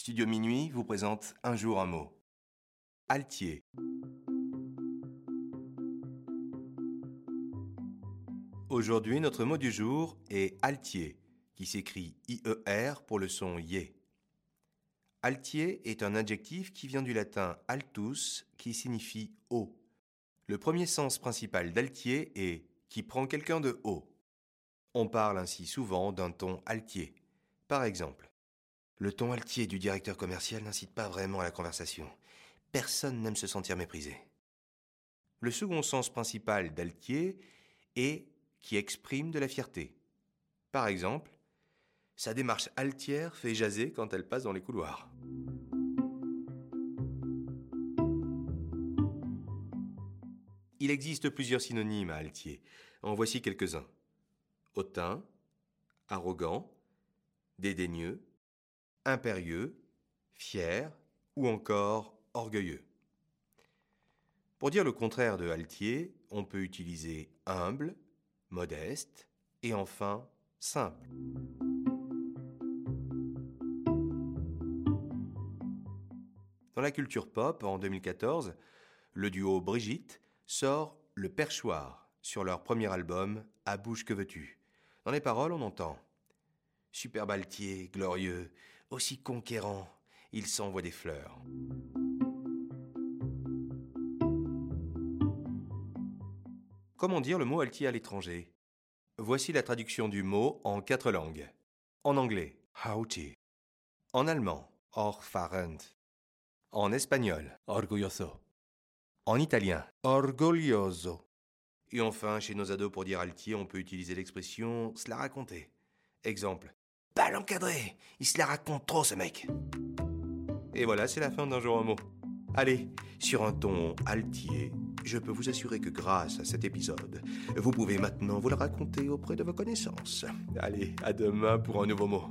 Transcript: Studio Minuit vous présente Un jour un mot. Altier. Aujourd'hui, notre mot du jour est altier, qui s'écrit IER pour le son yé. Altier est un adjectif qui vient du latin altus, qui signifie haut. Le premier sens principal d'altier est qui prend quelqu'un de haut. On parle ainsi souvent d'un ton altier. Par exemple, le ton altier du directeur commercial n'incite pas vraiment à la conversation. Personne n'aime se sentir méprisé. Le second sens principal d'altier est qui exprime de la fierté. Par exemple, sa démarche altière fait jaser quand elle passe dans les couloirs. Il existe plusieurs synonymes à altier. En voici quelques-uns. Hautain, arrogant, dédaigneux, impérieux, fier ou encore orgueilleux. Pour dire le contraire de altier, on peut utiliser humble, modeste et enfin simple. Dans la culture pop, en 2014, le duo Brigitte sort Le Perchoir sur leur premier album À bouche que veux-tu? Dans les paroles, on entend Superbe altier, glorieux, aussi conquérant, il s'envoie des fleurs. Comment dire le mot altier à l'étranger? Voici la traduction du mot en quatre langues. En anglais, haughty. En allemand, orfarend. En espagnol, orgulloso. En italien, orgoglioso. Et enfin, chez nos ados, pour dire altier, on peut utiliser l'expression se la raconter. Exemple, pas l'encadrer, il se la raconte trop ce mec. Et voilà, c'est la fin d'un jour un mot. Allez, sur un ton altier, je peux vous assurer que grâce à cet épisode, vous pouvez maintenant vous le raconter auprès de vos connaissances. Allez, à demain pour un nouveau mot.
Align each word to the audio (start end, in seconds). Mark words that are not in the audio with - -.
Studio 0.00 0.24
Minuit 0.24 0.70
vous 0.70 0.82
présente 0.82 1.34
Un 1.42 1.56
jour 1.56 1.78
un 1.78 1.84
mot. 1.84 2.10
Altier. 3.10 3.66
Aujourd'hui, 8.70 9.20
notre 9.20 9.44
mot 9.44 9.58
du 9.58 9.70
jour 9.70 10.16
est 10.30 10.56
altier, 10.64 11.18
qui 11.54 11.66
s'écrit 11.66 12.16
IER 12.28 12.94
pour 13.06 13.18
le 13.18 13.28
son 13.28 13.58
yé. 13.58 13.94
Altier 15.20 15.86
est 15.90 16.02
un 16.02 16.14
adjectif 16.14 16.72
qui 16.72 16.86
vient 16.86 17.02
du 17.02 17.12
latin 17.12 17.58
altus, 17.68 18.46
qui 18.56 18.72
signifie 18.72 19.34
haut. 19.50 19.78
Le 20.46 20.56
premier 20.56 20.86
sens 20.86 21.18
principal 21.18 21.74
d'altier 21.74 22.32
est 22.36 22.64
qui 22.88 23.02
prend 23.02 23.26
quelqu'un 23.26 23.60
de 23.60 23.78
haut. 23.84 24.10
On 24.94 25.08
parle 25.08 25.36
ainsi 25.36 25.66
souvent 25.66 26.10
d'un 26.10 26.30
ton 26.30 26.62
altier. 26.64 27.14
Par 27.68 27.84
exemple, 27.84 28.29
le 29.00 29.12
ton 29.12 29.32
altier 29.32 29.66
du 29.66 29.78
directeur 29.78 30.18
commercial 30.18 30.62
n'incite 30.62 30.90
pas 30.90 31.08
vraiment 31.08 31.40
à 31.40 31.44
la 31.44 31.50
conversation. 31.50 32.06
Personne 32.70 33.22
n'aime 33.22 33.34
se 33.34 33.46
sentir 33.46 33.74
méprisé. 33.74 34.14
Le 35.40 35.50
second 35.50 35.80
sens 35.80 36.10
principal 36.10 36.74
d'altier 36.74 37.38
est 37.96 38.26
qui 38.60 38.76
exprime 38.76 39.30
de 39.30 39.38
la 39.38 39.48
fierté. 39.48 39.96
Par 40.70 40.86
exemple, 40.86 41.30
sa 42.14 42.34
démarche 42.34 42.68
altière 42.76 43.34
fait 43.34 43.54
jaser 43.54 43.90
quand 43.90 44.12
elle 44.12 44.28
passe 44.28 44.42
dans 44.42 44.52
les 44.52 44.60
couloirs. 44.60 45.08
Il 50.78 50.90
existe 50.90 51.30
plusieurs 51.30 51.62
synonymes 51.62 52.10
à 52.10 52.16
altier. 52.16 52.60
En 53.02 53.14
voici 53.14 53.40
quelques-uns. 53.40 53.86
Hautain, 54.74 55.24
arrogant, 56.08 56.70
dédaigneux, 57.58 58.20
impérieux, 59.04 59.76
fier 60.34 60.90
ou 61.36 61.48
encore 61.48 62.16
orgueilleux. 62.34 62.84
Pour 64.58 64.70
dire 64.70 64.84
le 64.84 64.92
contraire 64.92 65.38
de 65.38 65.48
altier, 65.48 66.14
on 66.30 66.44
peut 66.44 66.62
utiliser 66.62 67.30
humble, 67.46 67.96
modeste 68.50 69.26
et 69.62 69.74
enfin 69.74 70.28
simple. 70.58 71.08
Dans 76.74 76.82
la 76.82 76.90
culture 76.90 77.30
pop, 77.30 77.64
en 77.64 77.78
2014, 77.78 78.54
le 79.12 79.30
duo 79.30 79.60
Brigitte 79.60 80.20
sort 80.46 80.96
Le 81.14 81.28
Perchoir 81.28 82.10
sur 82.22 82.44
leur 82.44 82.62
premier 82.62 82.86
album 82.86 83.44
À 83.64 83.76
bouche 83.76 84.04
que 84.04 84.14
veux-tu? 84.14 84.58
Dans 85.04 85.10
les 85.10 85.20
paroles, 85.20 85.52
on 85.52 85.62
entend 85.62 85.98
Superbe 86.92 87.30
altier, 87.30 87.88
glorieux, 87.88 88.50
aussi 88.90 89.18
conquérant, 89.18 89.88
il 90.32 90.46
s'envoie 90.46 90.82
des 90.82 90.90
fleurs. 90.90 91.40
Comment 96.96 97.20
dire 97.20 97.38
le 97.38 97.44
mot 97.44 97.60
altier 97.60 97.86
à 97.86 97.92
l'étranger? 97.92 98.52
Voici 99.16 99.52
la 99.52 99.62
traduction 99.62 100.08
du 100.08 100.22
mot 100.22 100.60
en 100.64 100.82
quatre 100.82 101.10
langues. 101.10 101.48
En 102.04 102.16
anglais, 102.16 102.58
haughty. 102.84 103.34
En 104.12 104.26
allemand, 104.26 104.70
orfarend. 104.92 105.78
En 106.72 106.92
espagnol, 106.92 107.58
orgulloso. 107.66 108.40
En 109.26 109.38
italien, 109.38 109.86
orgoglioso. 110.02 111.26
Et 111.92 112.00
enfin, 112.00 112.38
chez 112.38 112.54
nos 112.54 112.70
ados, 112.70 112.90
pour 112.92 113.04
dire 113.04 113.20
altier, 113.20 113.54
on 113.54 113.66
peut 113.66 113.78
utiliser 113.78 114.14
l'expression 114.14 114.94
se 114.94 115.08
la 115.08 115.16
raconter. 115.16 115.70
Exemple, 116.22 116.74
pas 117.14 117.30
l'encadrer, 117.30 117.96
il 118.18 118.26
se 118.26 118.38
la 118.38 118.46
raconte 118.46 118.86
trop 118.86 119.04
ce 119.04 119.14
mec. 119.14 119.46
Et 120.74 120.84
voilà, 120.84 121.08
c'est 121.08 121.20
la 121.20 121.30
fin 121.30 121.46
d'un 121.46 121.60
jour 121.60 121.78
un 121.78 121.84
mot. 121.84 121.96
Allez, 122.54 122.88
sur 123.18 123.44
un 123.44 123.52
ton 123.52 123.94
altier, 124.06 124.72
je 125.04 125.18
peux 125.18 125.30
vous 125.30 125.48
assurer 125.48 125.80
que 125.80 125.88
grâce 125.88 126.40
à 126.40 126.44
cet 126.44 126.64
épisode, 126.64 127.22
vous 127.56 127.70
pouvez 127.70 127.98
maintenant 127.98 128.38
vous 128.38 128.48
le 128.48 128.56
raconter 128.56 129.08
auprès 129.08 129.36
de 129.36 129.42
vos 129.42 129.52
connaissances. 129.52 130.24
Allez, 130.58 130.94
à 131.02 131.12
demain 131.12 131.58
pour 131.58 131.82
un 131.82 131.86
nouveau 131.86 132.06
mot. 132.06 132.24